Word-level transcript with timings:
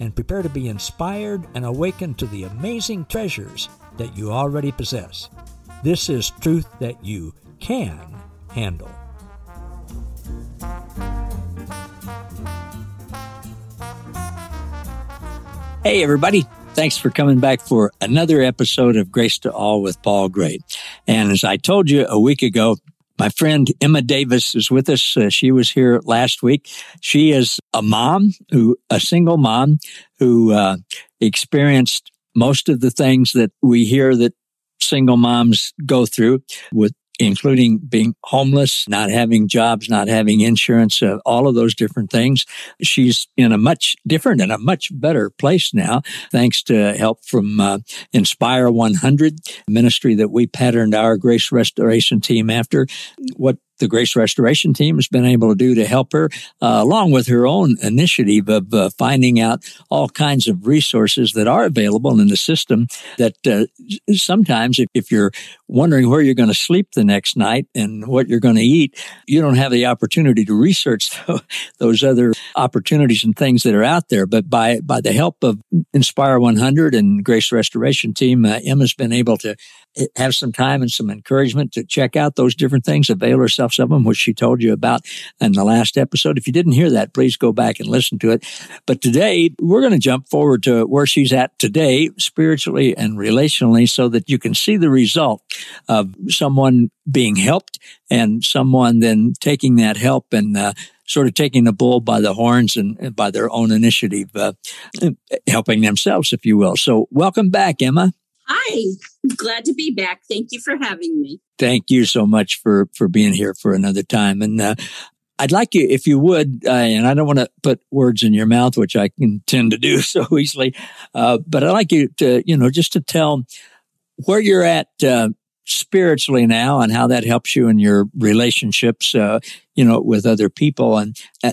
and 0.00 0.14
prepare 0.14 0.42
to 0.42 0.48
be 0.48 0.68
inspired 0.68 1.46
and 1.54 1.64
awakened 1.64 2.18
to 2.18 2.26
the 2.26 2.44
amazing 2.44 3.06
treasures 3.06 3.68
that 3.96 4.16
you 4.16 4.30
already 4.30 4.72
possess. 4.72 5.28
This 5.82 6.08
is 6.08 6.30
truth 6.40 6.66
that 6.80 7.04
you 7.04 7.34
can 7.60 7.98
handle. 8.50 8.90
Hey, 15.82 16.02
everybody. 16.02 16.44
Thanks 16.74 16.96
for 16.96 17.10
coming 17.10 17.38
back 17.38 17.60
for 17.60 17.92
another 18.00 18.42
episode 18.42 18.96
of 18.96 19.10
Grace 19.10 19.38
to 19.38 19.52
All 19.52 19.80
with 19.80 20.02
Paul 20.02 20.28
Gray. 20.28 20.58
And 21.06 21.30
as 21.30 21.44
I 21.44 21.56
told 21.56 21.88
you 21.88 22.06
a 22.08 22.18
week 22.18 22.42
ago, 22.42 22.76
my 23.18 23.28
friend 23.30 23.68
Emma 23.80 24.02
Davis 24.02 24.54
is 24.54 24.70
with 24.70 24.88
us. 24.88 25.16
Uh, 25.16 25.30
she 25.30 25.50
was 25.50 25.70
here 25.70 26.00
last 26.04 26.42
week. 26.42 26.68
She 27.00 27.32
is 27.32 27.58
a 27.72 27.82
mom 27.82 28.32
who, 28.50 28.76
a 28.90 29.00
single 29.00 29.38
mom 29.38 29.78
who 30.18 30.52
uh, 30.52 30.76
experienced 31.20 32.10
most 32.34 32.68
of 32.68 32.80
the 32.80 32.90
things 32.90 33.32
that 33.32 33.50
we 33.62 33.84
hear 33.84 34.14
that 34.16 34.34
single 34.80 35.16
moms 35.16 35.72
go 35.84 36.06
through 36.06 36.42
with 36.72 36.92
including 37.18 37.78
being 37.78 38.14
homeless, 38.24 38.88
not 38.88 39.10
having 39.10 39.48
jobs, 39.48 39.88
not 39.88 40.08
having 40.08 40.40
insurance, 40.40 41.02
uh, 41.02 41.18
all 41.24 41.46
of 41.46 41.54
those 41.54 41.74
different 41.74 42.10
things. 42.10 42.44
She's 42.82 43.28
in 43.36 43.52
a 43.52 43.58
much 43.58 43.96
different 44.06 44.40
and 44.40 44.52
a 44.52 44.58
much 44.58 44.88
better 44.92 45.30
place 45.30 45.72
now, 45.72 46.02
thanks 46.30 46.62
to 46.64 46.94
help 46.94 47.24
from 47.24 47.60
uh, 47.60 47.78
Inspire 48.12 48.70
100 48.70 49.38
ministry 49.68 50.14
that 50.14 50.30
we 50.30 50.46
patterned 50.46 50.94
our 50.94 51.16
Grace 51.16 51.52
Restoration 51.52 52.20
team 52.20 52.50
after. 52.50 52.86
What 53.36 53.58
the 53.78 53.88
Grace 53.88 54.16
Restoration 54.16 54.72
team 54.72 54.96
has 54.96 55.08
been 55.08 55.24
able 55.24 55.50
to 55.50 55.54
do 55.54 55.74
to 55.74 55.86
help 55.86 56.12
her, 56.12 56.28
uh, 56.62 56.80
along 56.82 57.12
with 57.12 57.26
her 57.28 57.46
own 57.46 57.76
initiative 57.82 58.48
of 58.48 58.72
uh, 58.72 58.90
finding 58.98 59.40
out 59.40 59.64
all 59.90 60.08
kinds 60.08 60.48
of 60.48 60.66
resources 60.66 61.32
that 61.32 61.46
are 61.46 61.64
available 61.64 62.20
in 62.20 62.28
the 62.28 62.36
system. 62.36 62.86
That 63.18 63.34
uh, 63.46 63.66
sometimes, 64.14 64.78
if, 64.78 64.88
if, 64.94 65.10
you're 65.10 65.30
wondering 65.68 66.08
where 66.08 66.20
you're 66.20 66.34
going 66.34 66.48
to 66.48 66.54
sleep 66.54 66.88
the 66.94 67.04
next 67.04 67.36
night 67.36 67.66
and 67.74 68.06
what 68.06 68.28
you're 68.28 68.40
going 68.40 68.56
to 68.56 68.62
eat, 68.62 69.00
you 69.26 69.40
don't 69.40 69.56
have 69.56 69.72
the 69.72 69.86
opportunity 69.86 70.44
to 70.44 70.54
research 70.54 71.10
those 71.78 72.02
other 72.02 72.32
opportunities 72.56 73.24
and 73.24 73.36
things 73.36 73.62
that 73.62 73.74
are 73.74 73.84
out 73.84 74.08
there. 74.08 74.26
But 74.26 74.50
by 74.50 74.80
by 74.80 75.00
the 75.00 75.12
help 75.12 75.42
of 75.42 75.60
Inspire 75.92 76.38
100 76.38 76.94
and 76.94 77.24
Grace 77.24 77.52
Restoration 77.52 78.14
team, 78.14 78.44
uh, 78.44 78.60
Emma's 78.64 78.94
been 78.94 79.12
able 79.12 79.36
to 79.38 79.56
have 80.16 80.34
some 80.34 80.52
time 80.52 80.82
and 80.82 80.90
some 80.90 81.10
encouragement 81.10 81.72
to 81.72 81.84
check 81.84 82.16
out 82.16 82.36
those 82.36 82.54
different 82.54 82.84
things, 82.84 83.10
avail 83.10 83.38
herself 83.38 83.78
of 83.78 83.88
them, 83.88 84.04
which 84.04 84.18
she 84.18 84.34
told 84.34 84.62
you 84.62 84.72
about 84.72 85.02
in 85.40 85.52
the 85.52 85.64
last 85.64 85.96
episode. 85.96 86.38
If 86.38 86.46
you 86.46 86.52
didn't 86.52 86.72
hear 86.72 86.90
that, 86.90 87.14
please 87.14 87.36
go 87.36 87.52
back 87.52 87.80
and 87.80 87.88
listen 87.88 88.18
to 88.20 88.30
it. 88.30 88.46
But 88.86 89.00
today 89.00 89.50
we're 89.60 89.80
going 89.80 89.92
to 89.92 89.98
jump 89.98 90.28
forward 90.28 90.62
to 90.64 90.84
where 90.84 91.06
she's 91.06 91.32
at 91.32 91.58
today, 91.58 92.10
spiritually 92.18 92.96
and 92.96 93.18
relationally, 93.18 93.88
so 93.88 94.08
that 94.08 94.28
you 94.28 94.38
can 94.38 94.54
see 94.54 94.76
the 94.76 94.90
result 94.90 95.42
of 95.88 96.14
someone 96.28 96.90
being 97.10 97.36
helped 97.36 97.78
and 98.10 98.44
someone 98.44 99.00
then 99.00 99.32
taking 99.40 99.76
that 99.76 99.96
help 99.96 100.32
and, 100.32 100.56
uh, 100.56 100.72
sort 101.08 101.28
of 101.28 101.34
taking 101.34 101.64
the 101.64 101.72
bull 101.72 102.00
by 102.00 102.20
the 102.20 102.34
horns 102.34 102.76
and, 102.76 102.98
and 102.98 103.14
by 103.14 103.30
their 103.30 103.48
own 103.50 103.70
initiative, 103.70 104.28
uh, 104.34 104.52
helping 105.46 105.80
themselves, 105.80 106.32
if 106.32 106.44
you 106.44 106.56
will. 106.56 106.76
So 106.76 107.06
welcome 107.10 107.50
back, 107.50 107.80
Emma. 107.80 108.12
Hi, 108.48 108.84
glad 109.36 109.64
to 109.64 109.74
be 109.74 109.90
back. 109.90 110.22
Thank 110.28 110.48
you 110.52 110.60
for 110.60 110.76
having 110.76 111.20
me. 111.20 111.40
Thank 111.58 111.90
you 111.90 112.04
so 112.04 112.26
much 112.26 112.60
for 112.62 112.88
for 112.94 113.08
being 113.08 113.32
here 113.32 113.54
for 113.54 113.74
another 113.74 114.02
time. 114.02 114.42
And 114.42 114.60
uh, 114.60 114.74
I'd 115.38 115.52
like 115.52 115.74
you, 115.74 115.86
if 115.88 116.06
you 116.06 116.18
would, 116.18 116.62
uh, 116.66 116.70
and 116.70 117.06
I 117.06 117.14
don't 117.14 117.26
want 117.26 117.40
to 117.40 117.50
put 117.62 117.80
words 117.90 118.22
in 118.22 118.32
your 118.32 118.46
mouth, 118.46 118.76
which 118.76 118.96
I 118.96 119.08
can 119.08 119.42
tend 119.46 119.72
to 119.72 119.78
do 119.78 120.00
so 120.00 120.38
easily, 120.38 120.74
uh, 121.14 121.38
but 121.46 121.64
I'd 121.64 121.72
like 121.72 121.92
you 121.92 122.08
to, 122.18 122.42
you 122.46 122.56
know, 122.56 122.70
just 122.70 122.92
to 122.94 123.00
tell 123.00 123.44
where 124.24 124.40
you're 124.40 124.62
at 124.62 124.88
uh, 125.04 125.30
spiritually 125.64 126.46
now 126.46 126.80
and 126.80 126.92
how 126.92 127.06
that 127.08 127.24
helps 127.24 127.54
you 127.54 127.68
in 127.68 127.78
your 127.78 128.06
relationships, 128.16 129.14
uh, 129.14 129.40
you 129.74 129.84
know, 129.84 130.00
with 130.00 130.24
other 130.24 130.48
people 130.48 130.96
and 130.96 131.20
uh, 131.44 131.52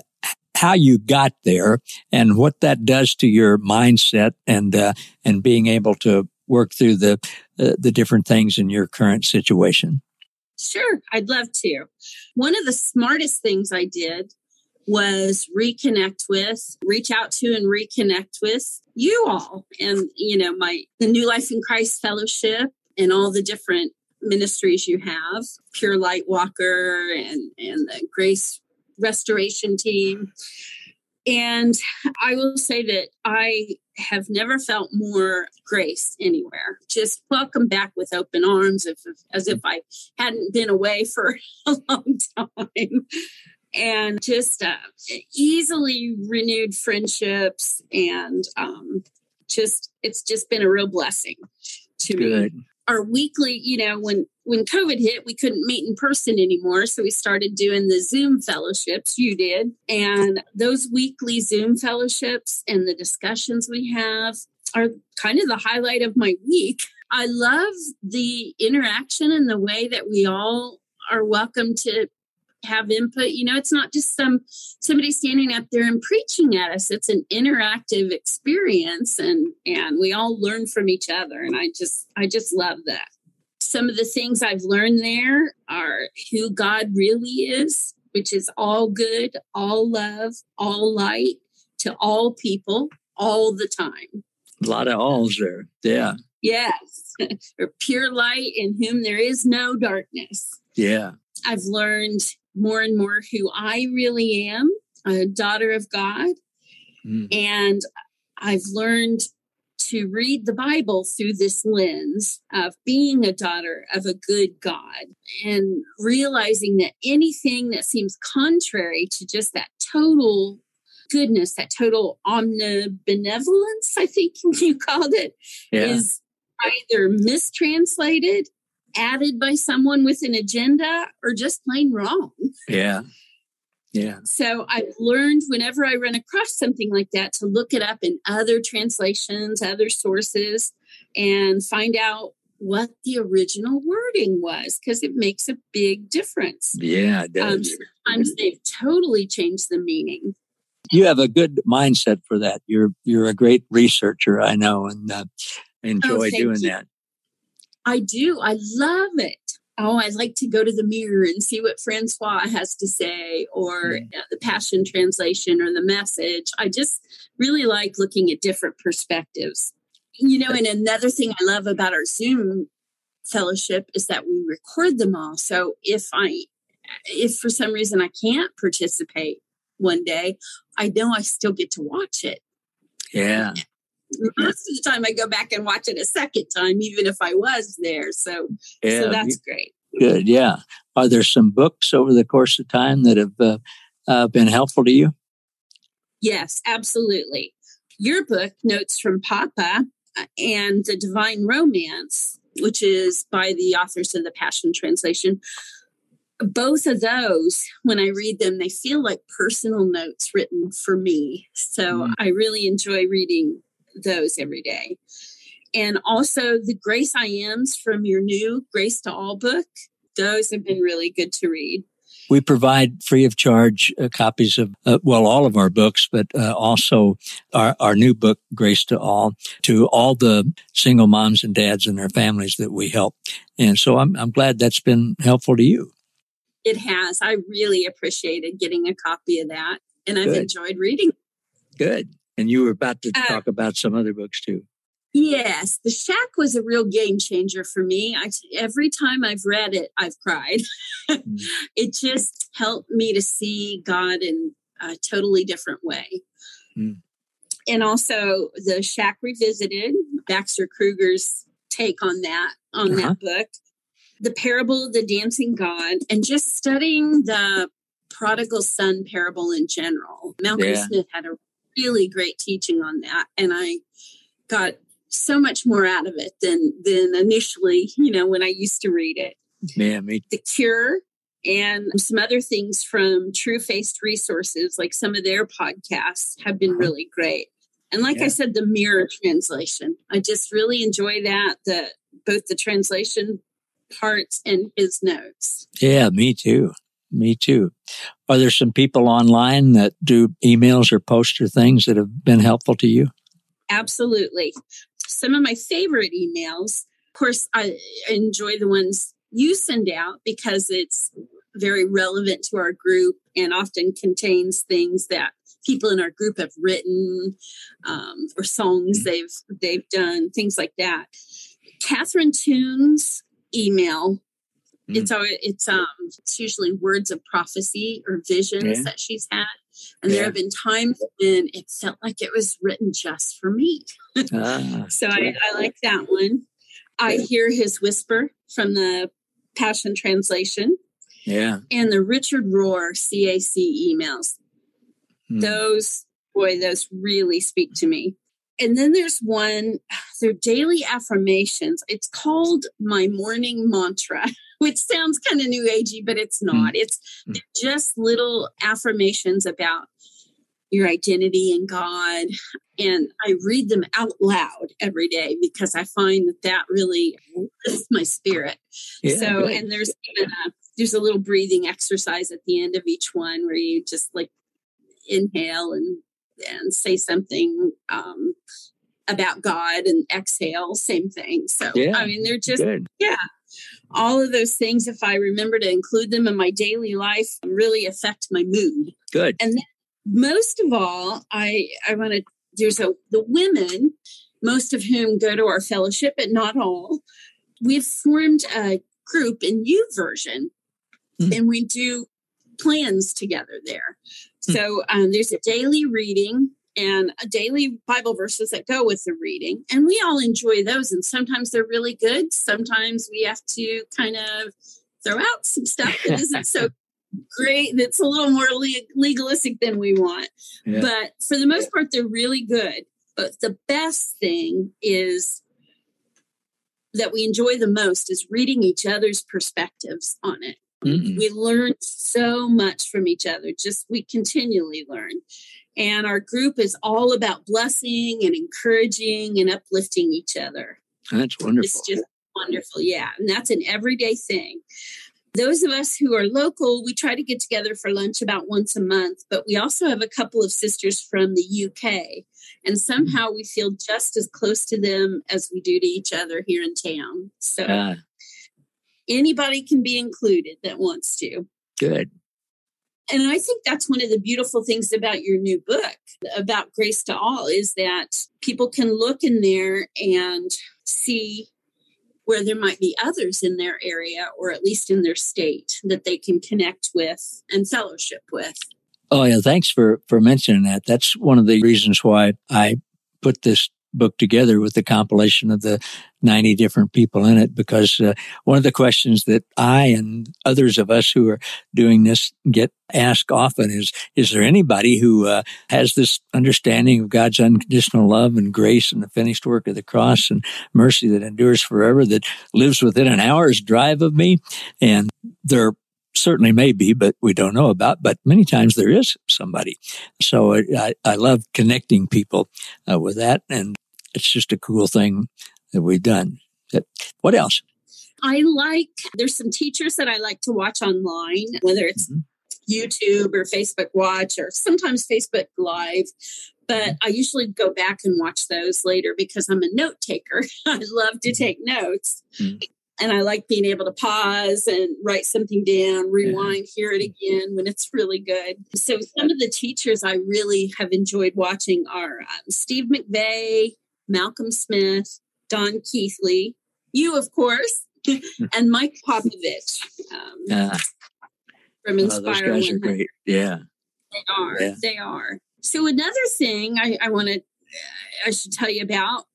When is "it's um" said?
325.42-325.88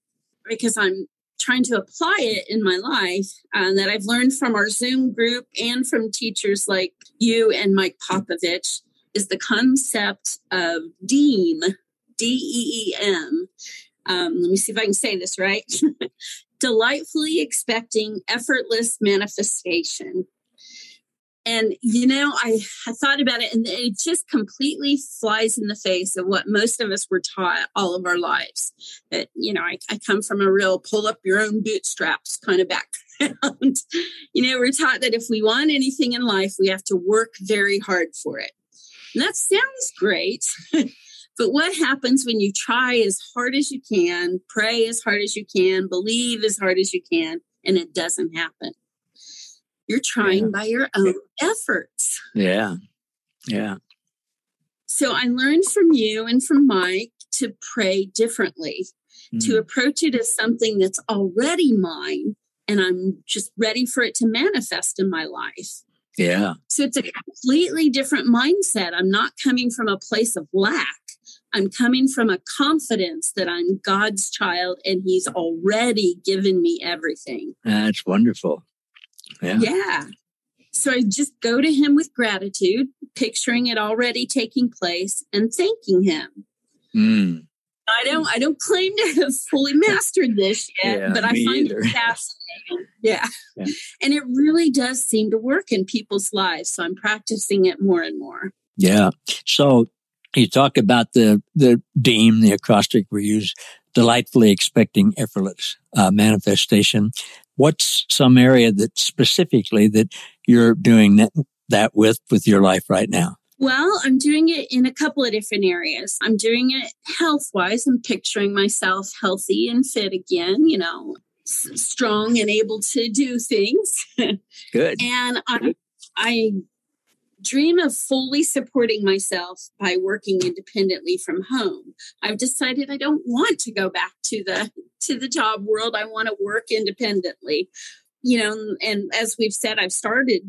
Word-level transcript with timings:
because 0.49 0.77
I'm 0.77 1.09
trying 1.41 1.63
to 1.65 1.77
apply 1.77 2.17
it 2.21 2.45
in 2.49 2.63
my 2.63 2.77
life 2.77 3.33
uh, 3.55 3.73
that 3.75 3.89
I've 3.89 4.05
learned 4.05 4.35
from 4.35 4.55
our 4.55 4.69
Zoom 4.69 5.13
group 5.13 5.47
and 5.61 5.87
from 5.87 6.11
teachers 6.11 6.67
like 6.69 6.93
you 7.19 7.51
and 7.51 7.75
Mike 7.75 7.97
Popovich 8.11 8.83
is 9.15 9.29
the 9.29 9.39
concept 9.39 10.39
of 10.51 10.83
DEEM, 11.05 11.61
D 12.17 12.27
E 12.27 12.91
E 12.91 12.95
M, 13.01 13.49
um, 14.09 14.41
let 14.41 14.51
me 14.51 14.57
see 14.57 14.73
if 14.73 14.79
I 14.79 14.85
can 14.85 14.95
say 14.95 15.17
this 15.17 15.39
right. 15.39 15.71
Delightfully 16.61 17.41
expecting 17.41 18.21
effortless 18.27 18.97
manifestation. 19.01 20.27
And, 21.47 21.75
you 21.81 22.07
know, 22.07 22.33
I, 22.35 22.59
I 22.87 22.93
thought 22.93 23.23
about 23.23 23.41
it 23.41 23.55
and 23.55 23.67
it 23.67 23.99
just 23.99 24.29
completely 24.29 24.99
flies 25.19 25.57
in 25.57 25.69
the 25.69 25.75
face 25.75 26.15
of 26.17 26.27
what 26.27 26.45
most 26.47 26.79
of 26.81 26.91
us 26.91 27.07
were 27.11 27.23
taught 27.23 27.69
all 27.75 27.95
of 27.95 28.05
our 28.05 28.19
lives. 28.19 28.73
That, 29.11 29.29
you 29.35 29.55
know, 29.55 29.63
I, 29.63 29.79
I 29.91 29.99
come 30.05 30.21
from 30.21 30.43
a 30.43 30.53
real 30.53 30.79
pull 30.79 31.07
up 31.07 31.21
your 31.25 31.41
own 31.41 31.63
bootstraps 31.63 32.37
kind 32.37 32.61
of 32.61 32.69
background. 32.69 33.77
you 34.35 34.43
know, 34.43 34.59
we're 34.59 34.73
taught 34.73 35.01
that 35.01 35.15
if 35.15 35.25
we 35.31 35.43
want 35.43 35.71
anything 35.71 36.13
in 36.13 36.23
life, 36.23 36.55
we 36.59 36.69
have 36.69 36.85
to 36.85 36.97
work 36.97 37.35
very 37.41 37.79
hard 37.79 38.09
for 38.23 38.39
it. 38.39 38.53
And 39.15 39.25
that 39.25 39.37
sounds 39.37 39.93
great. 39.99 40.45
But 41.39 41.53
what 41.53 41.77
happens 41.77 42.25
when 42.27 42.41
you 42.41 42.53
try 42.53 42.97
as 42.97 43.19
hard 43.35 43.55
as 43.55 43.71
you 43.71 43.81
can, 43.81 44.41
pray 44.49 44.87
as 44.87 45.01
hard 45.01 45.23
as 45.23 45.37
you 45.37 45.47
can, 45.47 45.89
believe 45.89 46.43
as 46.45 46.59
hard 46.59 46.79
as 46.79 46.93
you 46.93 47.01
can, 47.11 47.41
and 47.65 47.77
it 47.77 47.95
doesn't 47.95 48.37
happen? 48.37 48.73
You're 49.87 50.01
trying 50.05 50.45
yeah. 50.45 50.51
by 50.53 50.65
your 50.65 50.89
own 50.97 51.15
efforts. 51.41 52.21
Yeah. 52.35 52.77
Yeah. 53.47 53.77
So 54.87 55.13
I 55.15 55.25
learned 55.25 55.65
from 55.65 55.93
you 55.93 56.27
and 56.27 56.43
from 56.43 56.67
Mike 56.67 57.13
to 57.35 57.55
pray 57.73 58.07
differently, 58.07 58.87
mm. 59.33 59.45
to 59.47 59.57
approach 59.59 60.03
it 60.03 60.15
as 60.15 60.35
something 60.35 60.79
that's 60.79 61.01
already 61.09 61.73
mine 61.73 62.37
and 62.69 62.81
I'm 62.81 63.23
just 63.27 63.51
ready 63.57 63.87
for 63.87 64.03
it 64.03 64.15
to 64.17 64.27
manifest 64.27 65.01
in 65.01 65.09
my 65.09 65.25
life. 65.25 65.83
Yeah. 66.19 66.55
So 66.69 66.83
it's 66.83 66.97
a 66.97 67.03
completely 67.03 67.89
different 67.89 68.29
mindset. 68.29 68.91
I'm 68.93 69.11
not 69.11 69.33
coming 69.43 69.71
from 69.71 69.89
a 69.89 69.99
place 69.99 70.37
of 70.37 70.47
lack. 70.53 70.99
I'm 71.55 71.71
coming 71.71 72.09
from 72.09 72.31
a 72.31 72.39
confidence 72.57 73.33
that 73.37 73.49
I'm 73.49 73.79
God's 73.85 74.31
child 74.31 74.79
and 74.85 75.03
He's 75.05 75.27
already 75.29 76.17
given 76.25 76.61
me 76.63 76.81
everything. 76.83 77.55
That's 77.65 78.05
wonderful. 78.05 78.63
Yeah. 79.43 79.59
Yeah. 79.61 80.05
So 80.73 80.93
I 80.93 81.03
just 81.03 81.33
go 81.41 81.61
to 81.61 81.73
Him 81.73 81.95
with 81.95 82.15
gratitude, 82.15 82.89
picturing 83.15 83.67
it 83.67 83.79
already 83.79 84.27
taking 84.27 84.71
place 84.71 85.25
and 85.33 85.53
thanking 85.53 86.03
Him. 86.03 86.45
Mm. 86.95 87.47
I 87.89 88.05
don't 88.05 88.29
I 88.29 88.39
don't 88.39 88.59
claim 88.59 88.95
to 88.97 89.15
have 89.23 89.35
fully 89.51 89.73
mastered 89.75 90.37
this 90.37 90.71
yet, 90.85 90.99
yeah, 90.99 91.09
but 91.13 91.25
I 91.25 91.29
find 91.29 91.67
either. 91.67 91.81
it 91.81 91.87
fascinating. 91.93 92.87
Yeah. 93.03 93.27
yeah. 93.57 93.67
And 94.03 94.13
it 94.13 94.23
really 94.27 94.71
does 94.71 95.03
seem 95.03 95.31
to 95.31 95.39
work 95.39 95.73
in 95.73 95.85
people's 95.85 96.33
lives. 96.33 96.71
So 96.71 96.85
I'm 96.85 96.95
practicing 96.95 97.65
it 97.65 97.81
more 97.81 98.03
and 98.03 98.19
more. 98.19 98.53
Yeah. 98.77 99.11
So 99.47 99.89
you 100.35 100.49
talk 100.49 100.77
about 100.77 101.13
the 101.13 101.43
the 101.55 101.83
DEEM, 102.01 102.41
the 102.41 102.53
acrostic 102.53 103.07
we 103.11 103.25
use, 103.25 103.55
delightfully 103.95 104.51
expecting 104.51 105.15
effortless 105.17 105.77
uh, 105.97 106.11
manifestation. 106.11 107.11
What's 107.57 108.07
some 108.09 108.39
area 108.39 108.73
that 108.73 108.99
specifically 108.99 109.89
that 109.89 110.15
you're 110.47 110.75
doing 110.75 111.17
that, 111.17 111.33
that 111.69 111.93
with 111.95 112.21
with 112.31 112.47
your 112.47 112.61
life 112.61 112.85
right 112.89 113.11
now? 113.11 113.37
Well, 113.61 114.01
I'm 114.05 114.19
doing 114.19 114.49
it 114.49 114.69
in 114.71 114.87
a 114.87 114.95
couple 114.95 115.25
of 115.25 115.33
different 115.33 115.65
areas. 115.65 116.17
I'm 116.23 116.37
doing 116.37 116.71
it 116.71 116.93
health 117.19 117.51
wise. 117.53 117.87
I'm 117.87 118.01
picturing 118.01 118.55
myself 118.55 119.11
healthy 119.21 119.69
and 119.69 119.85
fit 119.85 120.13
again, 120.13 120.69
you 120.69 120.79
know, 120.79 121.17
s- 121.45 121.69
strong 121.75 122.39
and 122.39 122.49
able 122.49 122.79
to 122.93 123.09
do 123.09 123.41
things. 123.41 124.07
Good. 124.73 125.03
and 125.03 125.43
I, 125.49 125.75
I 126.17 126.53
dream 127.43 127.79
of 127.79 127.97
fully 127.97 128.43
supporting 128.43 129.05
myself 129.05 129.69
by 129.79 129.97
working 130.01 130.41
independently 130.45 131.17
from 131.17 131.43
home. 131.51 131.95
I've 132.23 132.39
decided 132.39 132.91
I 132.91 132.97
don't 132.97 133.23
want 133.25 133.59
to 133.61 133.73
go 133.73 133.89
back 133.89 134.13
to 134.25 134.43
the 134.45 134.71
to 135.03 135.19
the 135.19 135.29
job 135.29 135.65
world. 135.65 135.95
I 135.97 136.05
want 136.05 136.29
to 136.29 136.37
work 136.41 136.65
independently. 136.71 137.69
You 138.23 138.39
know, 138.39 138.77
and 138.83 139.11
as 139.15 139.37
we've 139.39 139.53
said, 139.53 139.79
I've 139.79 139.93
started 139.93 140.43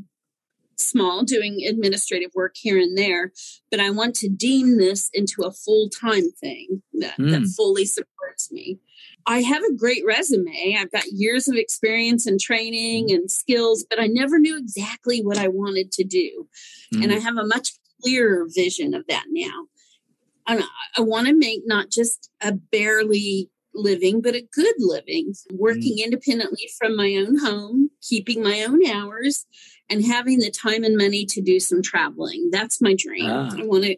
small 0.77 1.23
doing 1.23 1.65
administrative 1.67 2.31
work 2.33 2.55
here 2.55 2.79
and 2.79 2.97
there, 2.97 3.31
but 3.69 3.79
I 3.79 3.89
want 3.91 4.15
to 4.15 4.29
deem 4.29 4.77
this 4.77 5.09
into 5.13 5.43
a 5.43 5.51
full-time 5.51 6.31
thing 6.39 6.81
that, 6.93 7.17
mm. 7.17 7.31
that 7.31 7.41
hmm. 7.41 7.45
fully 7.45 7.85
supports 7.85 8.51
me. 8.51 8.79
I 9.25 9.41
have 9.41 9.63
a 9.63 9.73
great 9.73 10.03
resume. 10.05 10.77
I've 10.79 10.91
got 10.91 11.11
years 11.11 11.47
of 11.47 11.55
experience 11.55 12.25
and 12.25 12.39
training 12.39 13.11
and 13.11 13.29
skills, 13.29 13.85
but 13.89 13.99
I 13.99 14.07
never 14.07 14.39
knew 14.39 14.57
exactly 14.57 15.23
what 15.23 15.37
I 15.37 15.47
wanted 15.47 15.91
to 15.93 16.03
do. 16.03 16.47
Mm-hmm. 16.93 17.03
And 17.03 17.11
I 17.11 17.15
mm-hmm. 17.15 17.25
have 17.25 17.37
a 17.37 17.47
much 17.47 17.71
clearer 18.01 18.47
vision 18.49 18.93
of 18.93 19.05
that 19.07 19.25
now. 19.29 19.65
And 20.47 20.63
I 20.97 21.01
want 21.01 21.27
to 21.27 21.33
make 21.33 21.61
not 21.65 21.89
just 21.91 22.31
a 22.41 22.53
barely 22.53 23.51
living, 23.75 24.21
but 24.21 24.35
a 24.35 24.47
good 24.51 24.75
living, 24.79 25.33
working 25.51 25.97
mm-hmm. 25.97 26.05
independently 26.05 26.69
from 26.79 26.95
my 26.95 27.15
own 27.15 27.37
home, 27.37 27.91
keeping 28.01 28.41
my 28.41 28.63
own 28.63 28.85
hours, 28.87 29.45
and 29.89 30.05
having 30.05 30.39
the 30.39 30.51
time 30.51 30.83
and 30.83 30.97
money 30.97 31.25
to 31.25 31.41
do 31.41 31.59
some 31.59 31.81
traveling. 31.81 32.49
That's 32.51 32.81
my 32.81 32.95
dream. 32.95 33.29
Ah. 33.29 33.51
I 33.57 33.63
want 33.63 33.83
to 33.83 33.95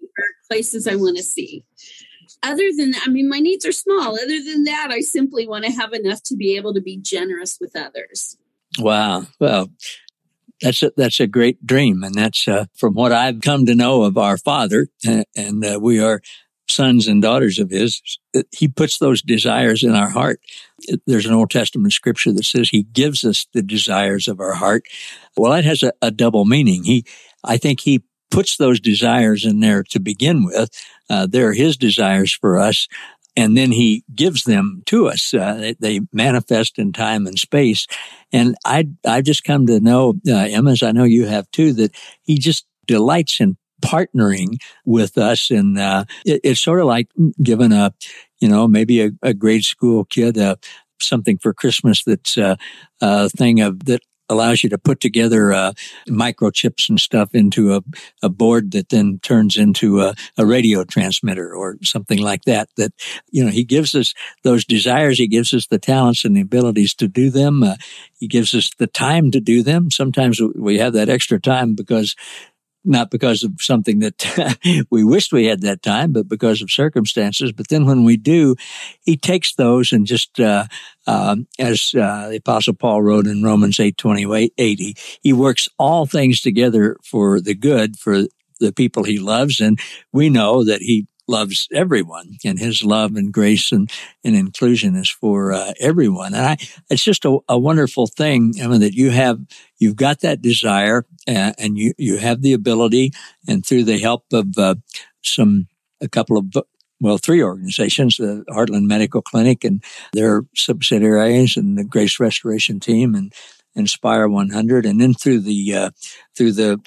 places 0.50 0.88
I 0.88 0.96
want 0.96 1.18
to 1.18 1.24
see. 1.24 1.64
Other 2.44 2.70
than 2.76 2.92
that, 2.92 3.04
I 3.06 3.10
mean, 3.10 3.30
my 3.30 3.40
needs 3.40 3.66
are 3.66 3.72
small. 3.72 4.16
Other 4.16 4.44
than 4.44 4.64
that, 4.64 4.90
I 4.92 5.02
simply 5.02 5.48
want 5.48 5.66
to 5.66 5.72
have 5.72 5.94
enough 5.94 6.24
to 6.24 6.36
be 6.36 6.58
able 6.58 6.74
to 6.74 6.82
be 6.82 6.98
generous 6.98 7.60
with 7.62 7.76
others. 7.76 8.36
Wow. 8.80 9.28
Well, 9.40 9.70
that's 10.62 10.82
a, 10.82 10.92
that's 10.98 11.20
a 11.20 11.28
great 11.28 11.66
dream. 11.66 12.04
And 12.04 12.16
that's 12.16 12.48
uh, 12.48 12.66
from 12.76 12.94
what 12.94 13.12
I've 13.12 13.42
come 13.42 13.66
to 13.66 13.76
know 13.76 14.04
of 14.04 14.18
our 14.18 14.38
father. 14.38 14.88
And 15.06 15.66
uh, 15.66 15.80
we 15.82 16.00
are 16.00 16.22
sons 16.68 17.08
and 17.08 17.22
daughters 17.22 17.60
of 17.60 17.70
his. 17.70 18.02
He 18.52 18.68
puts 18.68 18.98
those 18.98 19.22
desires 19.22 19.84
in 19.84 19.94
our 19.94 20.10
heart. 20.10 20.40
There's 21.06 21.26
an 21.26 21.34
Old 21.34 21.52
Testament 21.52 21.94
scripture 21.94 22.32
that 22.32 22.46
says 22.46 22.70
he 22.70 22.84
gives 22.84 23.24
us 23.24 23.46
the 23.54 23.62
desires 23.62 24.28
of 24.28 24.40
our 24.40 24.54
heart. 24.54 24.84
Well, 25.38 25.52
that 25.52 25.66
has 25.66 25.84
a, 25.84 25.94
a 26.02 26.12
double 26.12 26.46
meaning. 26.46 26.84
He, 26.86 27.06
I 27.44 27.58
think 27.58 27.82
he 27.82 28.04
puts 28.32 28.58
those 28.58 28.80
desires 28.80 29.46
in 29.46 29.60
there 29.60 29.84
to 29.84 30.00
begin 30.00 30.44
with. 30.44 30.70
Uh, 31.10 31.28
they're 31.30 31.54
his 31.54 31.78
desires 31.78 32.34
for 32.34 32.58
us 32.58 32.88
and 33.36 33.56
then 33.56 33.72
he 33.72 34.04
gives 34.14 34.44
them 34.44 34.84
to 34.88 35.08
us. 35.08 35.34
Uh, 35.34 35.56
they, 35.56 35.74
they, 35.80 36.00
manifest 36.12 36.78
in 36.78 36.92
time 36.92 37.28
and 37.28 37.40
space. 37.40 37.88
And 38.34 38.56
I, 38.66 38.90
I've 39.06 39.24
just 39.24 39.44
come 39.44 39.68
to 39.68 39.80
know, 39.80 40.16
uh, 40.28 40.48
Emma, 40.50 40.72
as 40.72 40.84
I 40.84 40.92
know 40.92 41.04
you 41.04 41.26
have 41.28 41.50
too, 41.52 41.74
that 41.74 41.96
he 42.24 42.38
just 42.38 42.66
delights 42.88 43.40
in 43.40 43.58
partnering 43.82 44.58
with 44.86 45.18
us. 45.18 45.50
And, 45.50 45.80
uh, 45.80 46.06
it, 46.26 46.42
it's 46.44 46.62
sort 46.62 46.82
of 46.82 46.88
like 46.88 47.10
giving 47.42 47.72
a, 47.72 47.94
you 48.40 48.50
know, 48.50 48.68
maybe 48.68 49.02
a, 49.02 49.12
a 49.22 49.34
grade 49.34 49.66
school 49.66 50.06
kid, 50.06 50.38
uh, 50.38 50.58
something 51.00 51.38
for 51.38 51.54
Christmas 51.54 52.04
that's 52.04 52.38
uh, 52.38 52.56
a 53.02 53.30
thing 53.30 53.62
of 53.62 53.86
that 53.86 54.02
allows 54.32 54.64
you 54.64 54.70
to 54.70 54.78
put 54.78 55.00
together 55.00 55.52
uh, 55.52 55.74
microchips 56.08 56.90
and 56.90 57.00
stuff 57.00 57.36
into 57.36 57.76
a, 57.76 57.82
a 58.24 58.30
board 58.30 58.72
that 58.72 58.90
then 58.90 59.20
turns 59.22 59.58
into 59.58 60.02
a, 60.02 60.16
a, 60.38 60.46
radio 60.46 60.84
transmitter 60.84 61.54
or 61.54 61.78
something 61.84 62.20
like 62.20 62.44
that. 62.46 62.70
That, 62.78 62.94
you 63.30 63.44
know, 63.44 63.52
he 63.52 63.64
gives 63.64 63.94
us 63.94 64.14
those 64.44 64.66
desires. 64.66 65.18
He 65.18 65.28
gives 65.28 65.54
us 65.54 65.68
the 65.68 65.78
talents 65.78 66.26
and 66.26 66.36
the 66.36 66.42
abilities 66.42 66.94
to 66.96 67.08
do 67.08 67.30
them. 67.30 67.62
Uh, 67.62 67.76
he 68.20 68.28
gives 68.28 68.54
us 68.54 68.72
the 68.78 68.88
time 68.88 69.32
to 69.32 69.40
do 69.40 69.64
them. 69.64 69.92
Sometimes 69.92 70.40
we 70.56 70.78
have 70.78 70.94
that 70.94 71.10
extra 71.10 71.40
time 71.40 71.76
because 71.76 72.16
not 72.84 73.12
because 73.12 73.44
of 73.44 73.54
something 73.60 74.00
that 74.00 74.58
we 74.90 75.04
wished 75.04 75.34
we 75.34 75.46
had 75.46 75.62
that 75.62 75.82
time, 75.82 76.12
but 76.12 76.28
because 76.28 76.62
of 76.62 76.72
circumstances. 76.72 77.52
But 77.52 77.68
then 77.70 77.86
when 77.86 78.04
we 78.04 78.18
do, 78.18 78.56
he 79.04 79.18
takes 79.18 79.54
those 79.56 79.92
and 79.92 80.06
just, 80.06 80.40
uh, 80.40 80.66
um, 81.08 81.48
as 81.60 81.94
uh, 81.94 82.30
the 82.30 82.38
Apostle 82.38 82.74
Paul 82.74 83.02
wrote 83.02 83.28
in 83.28 83.44
Romans 83.44 83.80
8, 83.80 83.98
28, 83.98 84.54
80, 84.58 84.96
he 85.22 85.34
works 85.34 85.70
all 85.78 86.06
things 86.06 86.42
together 86.42 86.98
for 87.04 87.40
the 87.40 87.56
good 87.56 87.98
for 87.98 88.24
the 88.60 88.72
people 88.72 89.04
he 89.04 89.20
loves. 89.20 89.60
And 89.60 89.80
we 90.14 90.30
know 90.30 90.64
that 90.64 90.82
he 90.82 91.08
loves 91.28 91.68
everyone 91.74 92.38
and 92.44 92.60
his 92.60 92.84
love 92.84 93.16
and 93.16 93.34
grace 93.34 93.72
and, 93.72 93.92
and 94.24 94.36
inclusion 94.36 94.96
is 94.96 95.10
for 95.10 95.54
uh, 95.54 95.74
everyone. 95.80 96.34
And 96.34 96.46
I, 96.46 96.58
it's 96.90 97.04
just 97.04 97.26
a, 97.26 97.40
a 97.48 97.58
wonderful 97.58 98.08
thing, 98.08 98.54
Emma, 98.60 98.78
that 98.80 98.94
you 98.94 99.12
have, 99.12 99.40
you've 99.80 99.96
got 99.96 100.22
that 100.22 100.42
desire 100.42 101.06
uh, 101.28 101.54
and 101.58 101.78
you, 101.78 101.94
you 101.98 102.18
have 102.18 102.42
the 102.42 102.54
ability 102.54 103.12
and 103.48 103.66
through 103.66 103.86
the 103.86 104.00
help 104.00 104.26
of 104.34 104.58
uh, 104.58 104.76
some, 105.22 105.68
a 106.02 106.10
couple 106.10 106.38
of 106.38 106.46
well, 107.00 107.18
three 107.18 107.42
organizations, 107.42 108.18
the 108.18 108.44
Heartland 108.50 108.86
Medical 108.86 109.22
Clinic 109.22 109.64
and 109.64 109.84
their 110.14 110.44
subsidiaries 110.56 111.58
and 111.58 111.78
the 111.78 111.84
Grace 111.84 112.20
Restoration 112.20 112.80
Team 112.80 113.16
and 113.16 113.34
Inspire 113.74 114.28
100. 114.28 114.86
And 114.86 115.00
then 115.00 115.14
through 115.14 115.40
the, 115.40 115.74
uh, 115.74 115.90
through 116.36 116.52
the 116.52 116.80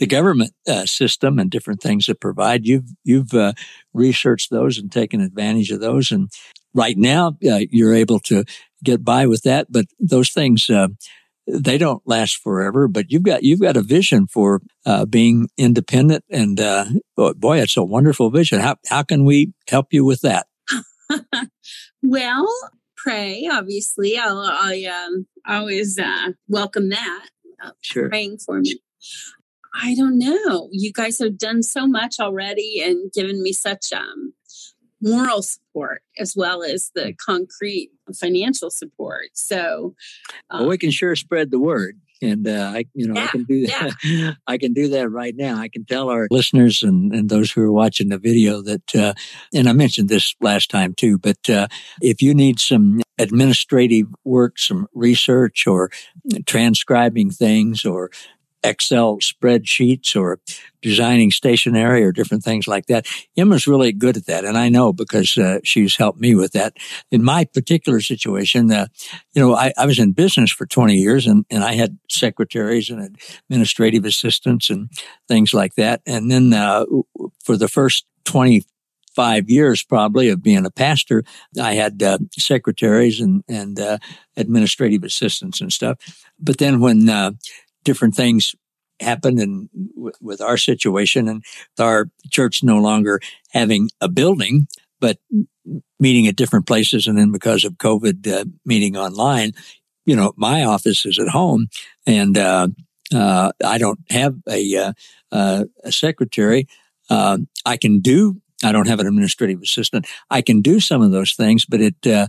the 0.00 0.06
government 0.06 0.52
uh, 0.66 0.86
system 0.86 1.38
and 1.38 1.50
different 1.50 1.80
things 1.80 2.06
that 2.06 2.20
provide. 2.20 2.66
You've 2.66 2.90
you've 3.04 3.34
uh, 3.34 3.52
researched 3.92 4.50
those 4.50 4.78
and 4.78 4.90
taken 4.90 5.20
advantage 5.20 5.70
of 5.70 5.80
those, 5.80 6.10
and 6.10 6.30
right 6.74 6.96
now 6.96 7.36
uh, 7.46 7.60
you're 7.70 7.94
able 7.94 8.18
to 8.20 8.44
get 8.82 9.04
by 9.04 9.26
with 9.26 9.42
that. 9.42 9.70
But 9.70 9.86
those 10.00 10.30
things 10.30 10.68
uh, 10.68 10.88
they 11.46 11.78
don't 11.78 12.02
last 12.06 12.38
forever. 12.38 12.88
But 12.88 13.12
you've 13.12 13.22
got 13.22 13.42
you've 13.42 13.60
got 13.60 13.76
a 13.76 13.82
vision 13.82 14.26
for 14.26 14.62
uh, 14.86 15.04
being 15.04 15.48
independent, 15.58 16.24
and 16.30 16.58
uh, 16.58 16.86
boy, 17.14 17.60
it's 17.60 17.76
a 17.76 17.84
wonderful 17.84 18.30
vision. 18.30 18.58
How 18.58 18.76
how 18.88 19.02
can 19.02 19.24
we 19.24 19.52
help 19.68 19.88
you 19.92 20.04
with 20.06 20.22
that? 20.22 20.46
well, 22.02 22.48
pray. 22.96 23.46
Obviously, 23.52 24.16
I'll, 24.16 24.40
I 24.40 24.84
um, 24.84 25.26
always 25.46 25.98
welcome 26.48 26.88
that. 26.88 27.26
Sure. 27.82 28.08
Praying 28.08 28.38
for 28.38 28.60
me. 28.60 28.80
I 29.74 29.94
don't 29.94 30.18
know. 30.18 30.68
You 30.72 30.92
guys 30.92 31.18
have 31.18 31.38
done 31.38 31.62
so 31.62 31.86
much 31.86 32.16
already 32.20 32.82
and 32.84 33.12
given 33.12 33.42
me 33.42 33.52
such 33.52 33.92
um, 33.92 34.34
moral 35.00 35.42
support 35.42 36.02
as 36.18 36.34
well 36.36 36.62
as 36.62 36.90
the 36.94 37.14
concrete 37.14 37.90
financial 38.18 38.70
support. 38.70 39.30
So, 39.34 39.94
um, 40.50 40.60
well, 40.60 40.68
we 40.68 40.78
can 40.78 40.90
sure 40.90 41.16
spread 41.16 41.50
the 41.50 41.60
word. 41.60 42.00
And 42.22 42.46
uh, 42.46 42.72
I, 42.74 42.84
you 42.92 43.06
know, 43.06 43.14
yeah, 43.14 43.24
I 43.24 43.26
can 43.28 43.44
do 43.44 43.66
that. 43.66 43.94
Yeah. 44.04 44.32
I 44.46 44.58
can 44.58 44.74
do 44.74 44.88
that 44.88 45.08
right 45.08 45.34
now. 45.34 45.56
I 45.56 45.68
can 45.68 45.86
tell 45.86 46.10
our 46.10 46.28
listeners 46.30 46.82
and, 46.82 47.14
and 47.14 47.30
those 47.30 47.50
who 47.50 47.62
are 47.62 47.72
watching 47.72 48.10
the 48.10 48.18
video 48.18 48.60
that, 48.60 48.94
uh, 48.94 49.14
and 49.54 49.68
I 49.68 49.72
mentioned 49.72 50.10
this 50.10 50.34
last 50.40 50.68
time 50.68 50.92
too. 50.92 51.16
But 51.16 51.48
uh, 51.48 51.68
if 52.02 52.20
you 52.20 52.34
need 52.34 52.60
some 52.60 53.00
administrative 53.18 54.08
work, 54.24 54.58
some 54.58 54.86
research, 54.94 55.66
or 55.66 55.90
transcribing 56.44 57.30
things, 57.30 57.86
or 57.86 58.10
Excel 58.62 59.18
spreadsheets 59.18 60.14
or 60.14 60.38
designing 60.82 61.30
stationery 61.30 62.02
or 62.02 62.12
different 62.12 62.42
things 62.42 62.66
like 62.66 62.86
that. 62.86 63.06
Emma's 63.36 63.66
really 63.66 63.92
good 63.92 64.16
at 64.16 64.26
that. 64.26 64.44
And 64.44 64.56
I 64.56 64.68
know 64.68 64.92
because 64.92 65.36
uh, 65.36 65.60
she's 65.62 65.96
helped 65.96 66.20
me 66.20 66.34
with 66.34 66.52
that. 66.52 66.76
In 67.10 67.22
my 67.22 67.44
particular 67.44 68.00
situation, 68.00 68.70
uh, 68.72 68.86
you 69.34 69.42
know, 69.42 69.54
I, 69.54 69.72
I, 69.76 69.86
was 69.86 69.98
in 69.98 70.12
business 70.12 70.50
for 70.50 70.66
20 70.66 70.94
years 70.94 71.26
and, 71.26 71.44
and 71.50 71.64
I 71.64 71.74
had 71.74 71.98
secretaries 72.08 72.90
and 72.90 73.18
administrative 73.48 74.04
assistants 74.04 74.70
and 74.70 74.90
things 75.28 75.52
like 75.52 75.74
that. 75.74 76.00
And 76.06 76.30
then 76.30 76.52
uh, 76.52 76.84
for 77.44 77.56
the 77.56 77.68
first 77.68 78.06
25 78.24 79.50
years 79.50 79.82
probably 79.82 80.28
of 80.28 80.42
being 80.42 80.64
a 80.64 80.70
pastor, 80.70 81.24
I 81.60 81.74
had 81.74 82.02
uh, 82.02 82.18
secretaries 82.32 83.20
and, 83.20 83.44
and 83.48 83.78
uh, 83.78 83.98
administrative 84.36 85.04
assistants 85.04 85.60
and 85.60 85.72
stuff. 85.72 85.98
But 86.38 86.58
then 86.58 86.80
when 86.80 87.08
uh, 87.08 87.32
different 87.84 88.14
things 88.14 88.54
happened 89.00 89.40
and 89.40 89.68
w- 89.94 90.12
with 90.20 90.40
our 90.40 90.56
situation 90.56 91.28
and 91.28 91.44
our 91.78 92.10
church 92.30 92.62
no 92.62 92.78
longer 92.78 93.20
having 93.50 93.90
a 94.00 94.08
building, 94.08 94.68
but 95.00 95.18
meeting 95.98 96.26
at 96.26 96.36
different 96.36 96.66
places. 96.66 97.06
And 97.06 97.16
then 97.16 97.32
because 97.32 97.64
of 97.64 97.78
COVID, 97.78 98.26
uh, 98.26 98.44
meeting 98.64 98.96
online, 98.96 99.52
you 100.04 100.16
know, 100.16 100.32
my 100.36 100.64
office 100.64 101.06
is 101.06 101.18
at 101.18 101.28
home 101.28 101.68
and, 102.06 102.36
uh, 102.36 102.68
uh, 103.14 103.52
I 103.64 103.78
don't 103.78 104.00
have 104.10 104.36
a, 104.48 104.76
uh, 104.76 104.92
uh, 105.32 105.64
a 105.84 105.92
secretary. 105.92 106.68
Uh, 107.08 107.38
I 107.66 107.76
can 107.76 108.00
do, 108.00 108.40
I 108.62 108.72
don't 108.72 108.86
have 108.86 109.00
an 109.00 109.06
administrative 109.06 109.62
assistant. 109.62 110.06
I 110.30 110.42
can 110.42 110.60
do 110.60 110.80
some 110.80 111.02
of 111.02 111.10
those 111.10 111.32
things, 111.32 111.64
but 111.64 111.80
it, 111.80 112.28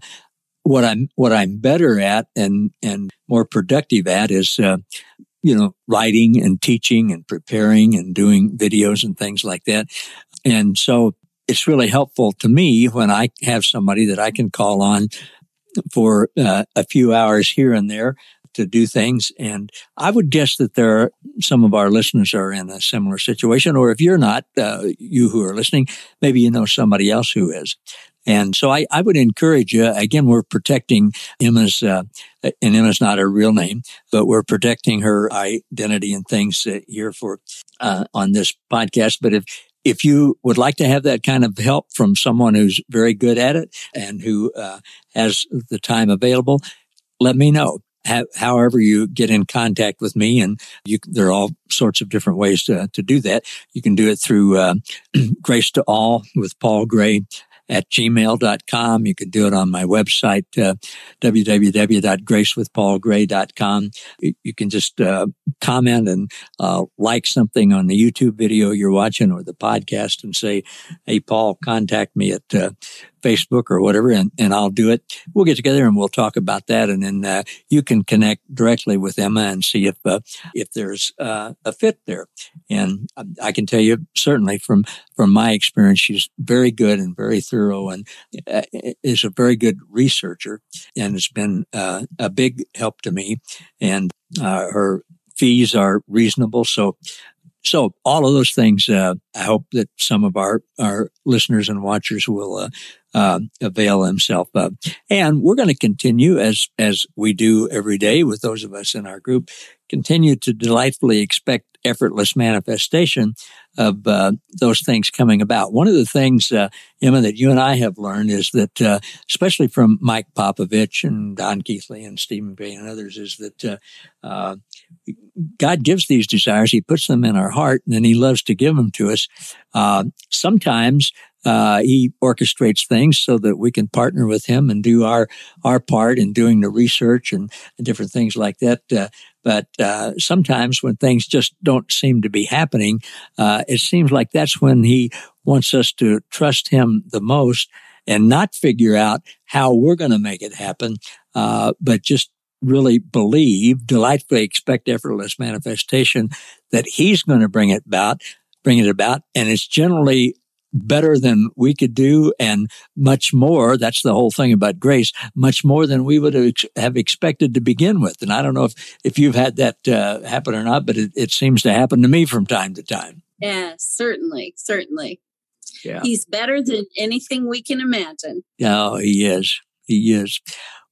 what 0.63 0.85
I'm, 0.85 1.09
what 1.15 1.33
I'm 1.33 1.57
better 1.57 1.99
at 1.99 2.27
and, 2.35 2.71
and 2.81 3.09
more 3.27 3.45
productive 3.45 4.07
at 4.07 4.31
is, 4.31 4.59
you 5.43 5.55
know, 5.55 5.75
writing 5.87 6.41
and 6.41 6.61
teaching 6.61 7.11
and 7.11 7.27
preparing 7.27 7.95
and 7.95 8.13
doing 8.13 8.57
videos 8.57 9.03
and 9.03 9.17
things 9.17 9.43
like 9.43 9.63
that. 9.65 9.87
And 10.45 10.77
so 10.77 11.15
it's 11.47 11.67
really 11.67 11.87
helpful 11.87 12.31
to 12.33 12.47
me 12.47 12.85
when 12.87 13.11
I 13.11 13.29
have 13.43 13.65
somebody 13.65 14.05
that 14.05 14.19
I 14.19 14.31
can 14.31 14.49
call 14.49 14.81
on 14.81 15.07
for 15.91 16.29
uh, 16.37 16.65
a 16.75 16.83
few 16.83 17.13
hours 17.13 17.49
here 17.49 17.73
and 17.73 17.89
there 17.89 18.15
to 18.53 18.65
do 18.65 18.85
things. 18.85 19.31
And 19.39 19.71
I 19.97 20.11
would 20.11 20.29
guess 20.29 20.57
that 20.57 20.73
there 20.73 20.99
are 20.99 21.11
some 21.39 21.63
of 21.63 21.73
our 21.73 21.89
listeners 21.89 22.33
are 22.33 22.51
in 22.51 22.69
a 22.69 22.81
similar 22.81 23.17
situation. 23.17 23.75
Or 23.75 23.91
if 23.91 24.01
you're 24.01 24.17
not, 24.17 24.45
uh, 24.57 24.87
you 24.99 25.29
who 25.29 25.43
are 25.43 25.55
listening, 25.55 25.87
maybe 26.21 26.41
you 26.41 26.51
know 26.51 26.65
somebody 26.65 27.09
else 27.09 27.31
who 27.31 27.49
is. 27.51 27.77
And 28.25 28.55
so 28.55 28.69
I, 28.69 28.85
I 28.91 29.01
would 29.01 29.17
encourage 29.17 29.73
you, 29.73 29.91
again, 29.93 30.25
we're 30.25 30.43
protecting 30.43 31.13
Emma's, 31.41 31.81
uh, 31.81 32.03
and 32.43 32.75
Emma's 32.75 33.01
not 33.01 33.17
her 33.17 33.29
real 33.29 33.53
name, 33.53 33.81
but 34.11 34.25
we're 34.25 34.43
protecting 34.43 35.01
her 35.01 35.31
identity 35.33 36.13
and 36.13 36.25
things 36.27 36.67
here 36.87 37.11
for, 37.11 37.39
uh, 37.79 38.05
on 38.13 38.31
this 38.33 38.53
podcast. 38.71 39.19
But 39.21 39.33
if, 39.33 39.45
if 39.83 40.03
you 40.03 40.37
would 40.43 40.59
like 40.59 40.75
to 40.75 40.87
have 40.87 41.03
that 41.03 41.23
kind 41.23 41.43
of 41.43 41.57
help 41.57 41.87
from 41.93 42.15
someone 42.15 42.53
who's 42.53 42.79
very 42.89 43.15
good 43.15 43.39
at 43.39 43.55
it 43.55 43.75
and 43.95 44.21
who, 44.21 44.51
uh, 44.53 44.79
has 45.15 45.47
the 45.69 45.79
time 45.79 46.09
available, 46.09 46.61
let 47.19 47.35
me 47.35 47.51
know. 47.51 47.79
however 48.35 48.79
you 48.79 49.07
get 49.07 49.29
in 49.29 49.45
contact 49.45 50.01
with 50.01 50.15
me 50.15 50.41
and 50.41 50.59
you, 50.85 50.97
there 51.07 51.27
are 51.27 51.31
all 51.31 51.51
sorts 51.69 52.01
of 52.01 52.09
different 52.09 52.39
ways 52.39 52.63
to, 52.63 52.87
to 52.93 53.03
do 53.03 53.19
that. 53.21 53.43
You 53.73 53.81
can 53.81 53.93
do 53.93 54.09
it 54.09 54.19
through, 54.19 54.57
uh, 54.57 54.75
Grace 55.41 55.69
to 55.71 55.83
All 55.83 56.23
with 56.35 56.59
Paul 56.59 56.85
Gray 56.85 57.25
at 57.71 57.89
gmail.com. 57.89 59.07
You 59.07 59.15
can 59.15 59.29
do 59.29 59.47
it 59.47 59.53
on 59.53 59.71
my 59.71 59.85
website, 59.85 60.45
uh, 60.61 60.75
www.gracewithpaulgray.com. 61.21 63.91
You, 64.19 64.33
you 64.43 64.53
can 64.53 64.69
just 64.69 64.99
uh, 64.99 65.27
comment 65.61 66.09
and 66.09 66.29
uh, 66.59 66.83
like 66.97 67.25
something 67.25 67.71
on 67.73 67.87
the 67.87 67.99
YouTube 67.99 68.33
video 68.33 68.71
you're 68.71 68.91
watching 68.91 69.31
or 69.31 69.41
the 69.41 69.53
podcast 69.53 70.23
and 70.23 70.35
say, 70.35 70.63
Hey, 71.05 71.21
Paul, 71.21 71.57
contact 71.63 72.13
me 72.15 72.33
at 72.33 72.43
uh, 72.53 72.71
Facebook 73.21 73.69
or 73.69 73.81
whatever, 73.81 74.11
and, 74.11 74.31
and 74.37 74.53
I'll 74.53 74.69
do 74.69 74.89
it. 74.91 75.01
We'll 75.33 75.45
get 75.45 75.55
together 75.55 75.85
and 75.85 75.95
we'll 75.95 76.07
talk 76.07 76.35
about 76.35 76.67
that. 76.67 76.89
And 76.89 77.03
then 77.03 77.25
uh, 77.25 77.43
you 77.69 77.83
can 77.83 78.03
connect 78.03 78.53
directly 78.53 78.97
with 78.97 79.19
Emma 79.19 79.41
and 79.41 79.63
see 79.63 79.87
if 79.87 79.95
uh, 80.05 80.19
if 80.53 80.71
there's 80.71 81.11
uh, 81.19 81.53
a 81.65 81.71
fit 81.71 81.99
there. 82.05 82.27
And 82.69 83.09
I 83.41 83.51
can 83.51 83.65
tell 83.65 83.79
you 83.79 84.05
certainly 84.15 84.57
from 84.57 84.83
from 85.15 85.31
my 85.31 85.51
experience, 85.51 85.99
she's 85.99 86.29
very 86.39 86.71
good 86.71 86.99
and 86.99 87.15
very 87.15 87.41
thorough, 87.41 87.89
and 87.89 88.07
uh, 88.47 88.63
is 89.03 89.23
a 89.23 89.29
very 89.29 89.55
good 89.55 89.79
researcher, 89.89 90.61
and 90.97 91.13
has 91.13 91.27
been 91.27 91.65
uh, 91.73 92.05
a 92.19 92.29
big 92.29 92.63
help 92.75 93.01
to 93.01 93.11
me. 93.11 93.41
And 93.79 94.11
uh, 94.41 94.67
her 94.71 95.03
fees 95.35 95.75
are 95.75 96.01
reasonable, 96.07 96.65
so 96.65 96.97
so 97.63 97.93
all 98.03 98.27
of 98.27 98.33
those 98.33 98.51
things, 98.51 98.89
uh, 98.89 99.15
I 99.35 99.43
hope 99.43 99.65
that 99.71 99.89
some 99.97 100.23
of 100.23 100.35
our, 100.35 100.61
our 100.79 101.09
listeners 101.25 101.69
and 101.69 101.83
watchers 101.83 102.27
will, 102.27 102.57
uh, 102.57 102.69
uh, 103.13 103.39
avail 103.61 104.01
themselves 104.01 104.49
of. 104.55 104.73
And 105.09 105.41
we're 105.41 105.55
going 105.55 105.67
to 105.67 105.75
continue 105.75 106.39
as, 106.39 106.69
as 106.77 107.05
we 107.15 107.33
do 107.33 107.69
every 107.69 107.97
day 107.97 108.23
with 108.23 108.41
those 108.41 108.63
of 108.63 108.73
us 108.73 108.95
in 108.95 109.05
our 109.05 109.19
group, 109.19 109.49
continue 109.89 110.35
to 110.37 110.53
delightfully 110.53 111.19
expect 111.19 111.65
effortless 111.83 112.35
manifestation 112.35 113.33
of 113.77 114.05
uh, 114.05 114.33
those 114.59 114.81
things 114.81 115.09
coming 115.09 115.41
about. 115.41 115.73
One 115.73 115.87
of 115.87 115.93
the 115.93 116.05
things, 116.05 116.51
uh, 116.51 116.69
Emma, 117.01 117.21
that 117.21 117.37
you 117.37 117.49
and 117.49 117.59
I 117.59 117.75
have 117.77 117.97
learned 117.97 118.29
is 118.29 118.51
that, 118.51 118.81
uh, 118.81 118.99
especially 119.29 119.67
from 119.67 119.97
Mike 120.01 120.27
Popovich 120.35 121.03
and 121.03 121.35
Don 121.35 121.61
Keathley 121.61 122.05
and 122.05 122.19
Stephen 122.19 122.53
Gray 122.53 122.73
and 122.73 122.87
others, 122.87 123.17
is 123.17 123.37
that 123.37 123.65
uh, 123.65 123.77
uh, 124.23 124.55
God 125.57 125.83
gives 125.83 126.07
these 126.07 126.27
desires. 126.27 126.71
He 126.71 126.81
puts 126.81 127.07
them 127.07 127.23
in 127.23 127.35
our 127.35 127.49
heart, 127.49 127.81
and 127.85 127.93
then 127.93 128.03
He 128.03 128.15
loves 128.15 128.43
to 128.43 128.55
give 128.55 128.75
them 128.75 128.91
to 128.91 129.09
us. 129.09 129.27
Uh, 129.73 130.05
sometimes 130.29 131.11
uh, 131.45 131.79
he 131.81 132.11
orchestrates 132.23 132.87
things 132.87 133.17
so 133.17 133.37
that 133.39 133.57
we 133.57 133.71
can 133.71 133.87
partner 133.87 134.27
with 134.27 134.45
him 134.45 134.69
and 134.69 134.83
do 134.83 135.03
our 135.03 135.27
our 135.63 135.79
part 135.79 136.19
in 136.19 136.33
doing 136.33 136.61
the 136.61 136.69
research 136.69 137.31
and, 137.31 137.51
and 137.77 137.85
different 137.85 138.11
things 138.11 138.35
like 138.35 138.59
that. 138.59 138.81
Uh, 138.95 139.07
but 139.43 139.67
uh, 139.79 140.13
sometimes 140.17 140.83
when 140.83 140.97
things 140.97 141.25
just 141.25 141.55
don't 141.63 141.91
seem 141.91 142.21
to 142.21 142.29
be 142.29 142.45
happening, 142.45 143.01
uh, 143.37 143.63
it 143.67 143.79
seems 143.79 144.11
like 144.11 144.31
that's 144.31 144.61
when 144.61 144.83
he 144.83 145.11
wants 145.43 145.73
us 145.73 145.91
to 145.93 146.19
trust 146.29 146.69
him 146.69 147.03
the 147.07 147.21
most 147.21 147.69
and 148.05 148.29
not 148.29 148.53
figure 148.53 148.95
out 148.95 149.21
how 149.45 149.73
we're 149.73 149.95
going 149.95 150.11
to 150.11 150.19
make 150.19 150.41
it 150.41 150.53
happen, 150.53 150.95
uh, 151.33 151.73
but 151.81 152.01
just 152.01 152.29
really 152.61 152.99
believe, 152.99 153.85
delightfully 153.85 154.43
expect 154.43 154.87
effortless 154.87 155.39
manifestation 155.39 156.29
that 156.71 156.85
he's 156.85 157.23
going 157.23 157.41
to 157.41 157.49
bring 157.49 157.69
it 157.69 157.83
about, 157.85 158.21
bring 158.63 158.77
it 158.77 158.87
about. 158.87 159.21
And 159.35 159.49
it's 159.49 159.67
generally 159.67 160.35
better 160.73 161.19
than 161.19 161.49
we 161.57 161.73
could 161.73 161.93
do 161.93 162.33
and 162.39 162.69
much 162.95 163.33
more. 163.33 163.77
That's 163.77 164.03
the 164.03 164.13
whole 164.13 164.31
thing 164.31 164.53
about 164.53 164.79
grace, 164.79 165.11
much 165.35 165.65
more 165.65 165.85
than 165.85 166.05
we 166.05 166.19
would 166.19 166.55
have 166.75 166.95
expected 166.95 167.53
to 167.53 167.61
begin 167.61 167.99
with. 167.99 168.21
And 168.21 168.31
I 168.31 168.41
don't 168.41 168.53
know 168.53 168.65
if, 168.65 168.97
if 169.03 169.19
you've 169.19 169.35
had 169.35 169.57
that 169.57 169.87
uh, 169.87 170.21
happen 170.21 170.55
or 170.55 170.63
not, 170.63 170.85
but 170.85 170.97
it, 170.97 171.11
it 171.15 171.31
seems 171.31 171.61
to 171.63 171.73
happen 171.73 172.01
to 172.01 172.07
me 172.07 172.25
from 172.25 172.45
time 172.45 172.73
to 172.75 172.83
time. 172.83 173.23
Yeah, 173.39 173.73
certainly. 173.77 174.53
Certainly. 174.55 175.19
Yeah. 175.83 176.01
He's 176.03 176.25
better 176.25 176.61
than 176.61 176.85
anything 176.97 177.49
we 177.49 177.61
can 177.61 177.81
imagine. 177.81 178.43
Oh, 178.63 178.97
he 178.97 179.25
is. 179.25 179.59
He 179.87 180.13
is. 180.13 180.39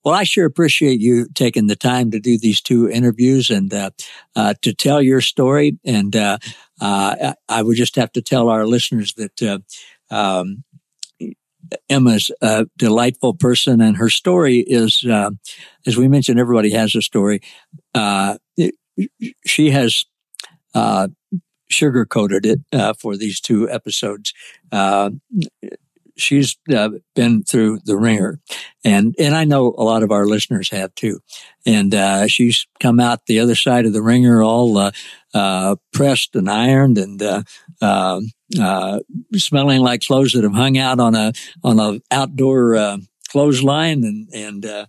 Well, 0.03 0.13
I 0.13 0.23
sure 0.23 0.45
appreciate 0.45 1.01
you 1.01 1.27
taking 1.35 1.67
the 1.67 1.75
time 1.75 2.11
to 2.11 2.19
do 2.19 2.37
these 2.37 2.61
two 2.61 2.89
interviews 2.89 3.49
and 3.49 3.73
uh, 3.73 3.89
uh, 4.35 4.53
to 4.61 4.73
tell 4.73 5.01
your 5.01 5.21
story. 5.21 5.77
And 5.85 6.15
uh, 6.15 6.37
uh 6.79 7.33
I 7.49 7.61
would 7.61 7.75
just 7.75 7.95
have 7.95 8.11
to 8.13 8.21
tell 8.21 8.49
our 8.49 8.65
listeners 8.65 9.13
that 9.15 9.41
uh, 9.41 9.59
um, 10.13 10.63
Emma's 11.89 12.31
a 12.41 12.65
delightful 12.77 13.33
person, 13.33 13.81
and 13.81 13.97
her 13.97 14.09
story 14.09 14.59
is, 14.59 15.03
uh, 15.03 15.31
as 15.85 15.97
we 15.97 16.07
mentioned, 16.07 16.39
everybody 16.39 16.71
has 16.71 16.95
a 16.95 17.01
story. 17.01 17.41
It, 17.93 18.75
she 19.45 19.69
has 19.69 20.05
sugar 21.69 22.05
coated 22.05 22.45
it 22.45 22.97
for 22.97 23.17
these 23.17 23.39
two 23.39 23.69
episodes 23.69 24.33
she's 26.19 26.57
uh, 26.73 26.89
been 27.15 27.43
through 27.43 27.79
the 27.85 27.97
ringer. 27.97 28.39
And 28.83 29.15
and 29.19 29.35
I 29.35 29.45
know 29.45 29.73
a 29.77 29.83
lot 29.83 30.03
of 30.03 30.11
our 30.11 30.25
listeners 30.25 30.69
have 30.69 30.93
too. 30.95 31.19
And 31.65 31.93
uh, 31.93 32.27
she's 32.27 32.67
come 32.79 32.99
out 32.99 33.25
the 33.25 33.39
other 33.39 33.55
side 33.55 33.85
of 33.85 33.93
the 33.93 34.01
ringer 34.01 34.43
all 34.43 34.77
uh, 34.77 34.91
uh 35.33 35.75
pressed 35.93 36.35
and 36.35 36.49
ironed 36.49 36.97
and 36.97 37.21
uh, 37.21 37.43
um, 37.81 38.29
uh, 38.59 38.99
smelling 39.35 39.81
like 39.81 40.01
clothes 40.01 40.33
that 40.33 40.43
have 40.43 40.53
hung 40.53 40.77
out 40.77 40.99
on 40.99 41.15
a 41.15 41.33
on 41.63 41.79
a 41.79 42.01
outdoor 42.11 42.99
clothesline 43.29 44.03
and 44.03 44.29
and 44.33 44.87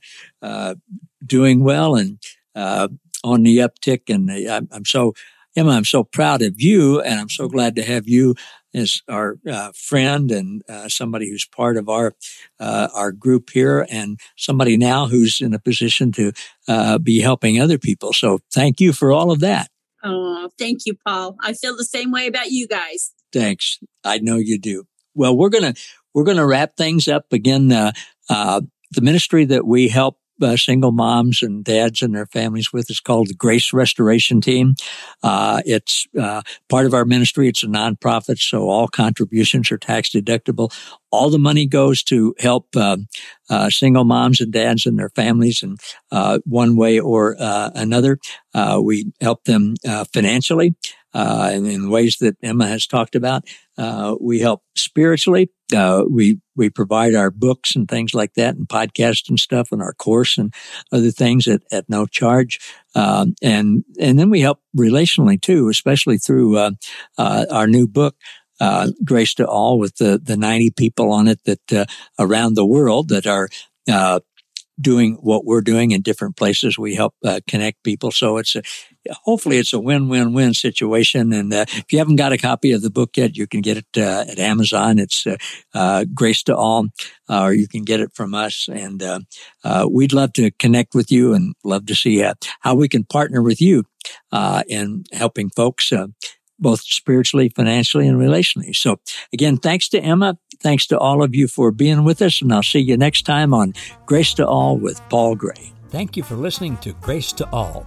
doing 1.25 1.63
well 1.63 1.97
and 1.97 2.19
on 3.23 3.43
the 3.43 3.59
uptick. 3.59 4.13
And 4.13 4.31
I'm 4.73 4.85
so 4.85 5.15
Emma, 5.57 5.71
I'm 5.71 5.85
so 5.85 6.05
proud 6.05 6.43
of 6.43 6.61
you 6.61 7.01
and 7.01 7.19
I'm 7.19 7.29
so 7.29 7.49
glad 7.49 7.77
to 7.77 7.83
have 7.83 8.09
you 8.09 8.35
as 8.75 9.03
our 9.09 9.37
uh, 9.51 9.73
friend 9.75 10.31
and 10.31 10.63
uh, 10.69 10.89
somebody 10.89 11.29
who's 11.29 11.45
part 11.45 11.77
of 11.77 11.89
our 11.89 12.15
uh, 12.59 12.89
our 12.95 13.13
group 13.13 13.51
here, 13.51 13.87
and 13.91 14.21
somebody 14.37 14.77
now 14.77 15.07
who's 15.07 15.41
in 15.41 15.55
a 15.55 15.59
position 15.59 16.13
to 16.13 16.33
uh, 16.69 16.99
be 16.99 17.21
helping 17.21 17.61
other 17.61 17.79
people. 17.79 18.13
So 18.13 18.39
thank 18.53 18.81
you 18.81 18.93
for 18.93 19.13
all 19.13 19.31
of 19.31 19.41
that. 19.41 19.71
Oh, 20.05 20.49
thank 20.59 20.87
you, 20.87 20.95
Paul. 21.07 21.37
I 21.41 21.53
feel 21.53 21.77
the 21.77 21.85
same 21.85 22.11
way 22.11 22.27
about 22.27 22.51
you 22.51 22.67
guys. 22.67 23.13
Thanks. 23.33 23.79
I 24.05 24.19
know 24.19 24.37
you 24.37 24.59
do. 24.59 24.85
Well, 25.15 25.37
we're 25.37 25.51
gonna 25.51 25.75
we're 26.15 26.25
gonna 26.25 26.47
wrap 26.47 26.77
things 26.77 27.09
up 27.09 27.33
again. 27.33 27.73
Uh, 27.73 27.93
uh, 28.29 28.61
the 28.93 29.01
ministry 29.01 29.45
that 29.47 29.67
we 29.67 29.89
help 29.89 30.20
uh, 30.41 30.57
single 30.57 30.93
moms 30.93 31.43
and 31.43 31.65
dads 31.65 32.03
and 32.03 32.15
their 32.15 32.27
families 32.27 32.73
with 32.73 32.91
is 32.91 33.01
called 33.01 33.29
the 33.29 33.35
Grace 33.35 33.73
Restoration 33.73 34.41
Team. 34.41 34.75
Uh, 35.23 35.63
it's 35.65 36.07
uh, 36.19 36.43
part 36.69 36.87
of 36.87 36.95
our 36.95 37.05
ministry. 37.05 37.49
It's 37.49 37.63
a 37.63 37.67
nonprofit, 37.67 38.39
so 38.39 38.69
all 38.69 38.89
contributions 38.89 39.71
are 39.71 39.79
tax 39.79 40.11
deductible. 40.11 40.73
All 41.11 41.31
the 41.31 41.39
money 41.39 41.67
goes 41.67 42.03
to 42.05 42.35
help 42.39 42.69
uh, 42.77 42.99
uh, 43.49 43.71
single 43.71 44.05
moms 44.05 44.41
and 44.41 44.53
dads 44.53 44.87
and 44.87 44.99
their 44.99 45.11
families 45.11 45.63
in 45.63 45.77
uh, 46.13 46.39
one 46.45 46.77
way 46.77 47.01
or 47.01 47.37
another. 47.39 48.19
we 48.83 49.13
help 49.21 49.45
them 49.45 49.75
financially 50.13 50.75
uh, 51.15 51.51
and 51.53 51.67
in 51.67 51.91
ways 51.91 52.17
that 52.21 52.37
Emma 52.43 52.67
has 52.67 52.87
talked 52.87 53.15
about. 53.15 53.45
Uh, 53.81 54.15
we 54.21 54.41
help 54.41 54.63
spiritually. 54.77 55.51
Uh, 55.75 56.05
we 56.09 56.39
we 56.55 56.69
provide 56.69 57.15
our 57.15 57.31
books 57.31 57.75
and 57.75 57.89
things 57.89 58.13
like 58.13 58.35
that, 58.35 58.55
and 58.55 58.69
podcasts 58.69 59.31
and 59.31 59.41
stuff, 59.41 59.73
and 59.73 59.81
our 59.81 59.95
course 59.95 60.37
and 60.37 60.53
other 60.93 61.11
things 61.11 61.49
at, 61.49 61.63
at 61.73 61.89
no 61.89 62.05
charge. 62.05 62.61
Um, 62.95 63.35
and 63.43 63.83
and 63.99 64.19
then 64.19 64.29
we 64.29 64.43
help 64.43 64.61
relationally 64.77 65.41
too, 65.41 65.71
especially 65.71 66.19
through 66.19 66.59
uh, 66.59 66.73
uh, 67.17 67.47
our 67.51 67.67
new 67.67 67.89
book. 67.89 68.17
Uh, 68.61 68.89
Grace 69.03 69.33
to 69.37 69.47
All 69.47 69.79
with 69.79 69.97
the, 69.97 70.21
the 70.23 70.37
90 70.37 70.73
people 70.73 71.13
on 71.13 71.29
it 71.29 71.41
that 71.45 71.89
around 72.19 72.57
the 72.57 72.67
world 72.67 73.09
that 73.09 73.27
are 73.27 73.49
doing 74.81 75.15
what 75.21 75.45
we're 75.45 75.61
doing 75.61 75.91
in 75.91 76.03
different 76.03 76.37
places. 76.37 76.79
We 76.79 76.95
help 76.95 77.15
uh, 77.25 77.41
connect 77.47 77.83
people. 77.83 78.11
So 78.11 78.39
it's 78.39 78.57
a, 78.57 78.63
hopefully 79.25 79.59
it's 79.59 79.73
a 79.73 79.81
win-win-win 79.81 80.55
situation. 80.55 81.33
And 81.33 81.53
uh, 81.53 81.65
if 81.69 81.93
you 81.93 81.99
haven't 81.99 82.17
got 82.17 82.33
a 82.33 82.39
copy 82.39 82.73
of 82.73 82.83
the 82.83 82.91
book 82.91 83.17
yet, 83.17 83.37
you 83.37 83.47
can 83.47 83.61
get 83.61 83.79
it 83.79 83.87
uh, 83.97 84.25
at 84.29 84.39
Amazon. 84.39 84.99
It's 84.99 85.27
uh, 85.27 85.37
uh, 85.75 86.05
Grace 86.15 86.43
to 86.45 86.57
All, 86.57 86.89
uh, 87.29 87.43
or 87.43 87.53
you 87.53 87.69
can 87.69 87.85
get 87.85 88.01
it 88.01 88.15
from 88.15 88.35
us. 88.35 88.69
And 88.69 89.03
we'd 89.91 90.13
love 90.13 90.33
to 90.35 90.51
connect 90.53 90.95
with 90.95 91.11
you 91.11 91.35
and 91.35 91.55
love 91.65 91.87
to 91.87 91.95
see 91.95 92.25
how 92.61 92.75
we 92.75 92.89
can 92.89 93.05
partner 93.05 93.43
with 93.43 93.61
you 93.61 93.85
in 94.69 95.05
helping 95.13 95.51
folks 95.51 95.93
both 96.63 96.83
spiritually, 96.83 97.49
financially, 97.49 98.07
and 98.07 98.19
relationally. 98.19 98.77
So 98.77 99.01
again, 99.33 99.57
thanks 99.57 99.89
to 99.89 99.99
Emma. 99.99 100.39
Thanks 100.63 100.87
to 100.89 100.99
all 100.99 101.23
of 101.23 101.35
you 101.35 101.49
for 101.49 101.73
being 101.73 102.05
with 102.05 102.21
us. 102.21 102.43
And 102.43 102.53
I'll 102.53 102.63
see 102.63 102.81
you 102.81 102.99
next 102.99 103.23
time 103.23 103.55
on 103.55 103.73
Grace 104.05 104.35
to 104.35 104.47
All 104.47 104.77
with 104.77 105.01
Paul 105.09 105.37
Gray. 105.37 105.73
Thank 105.89 106.19
you 106.19 106.23
for 106.23 106.35
listening 106.35 106.77
to 106.79 106.93
Grace 106.93 107.33
to 107.33 107.49
All. 107.51 107.87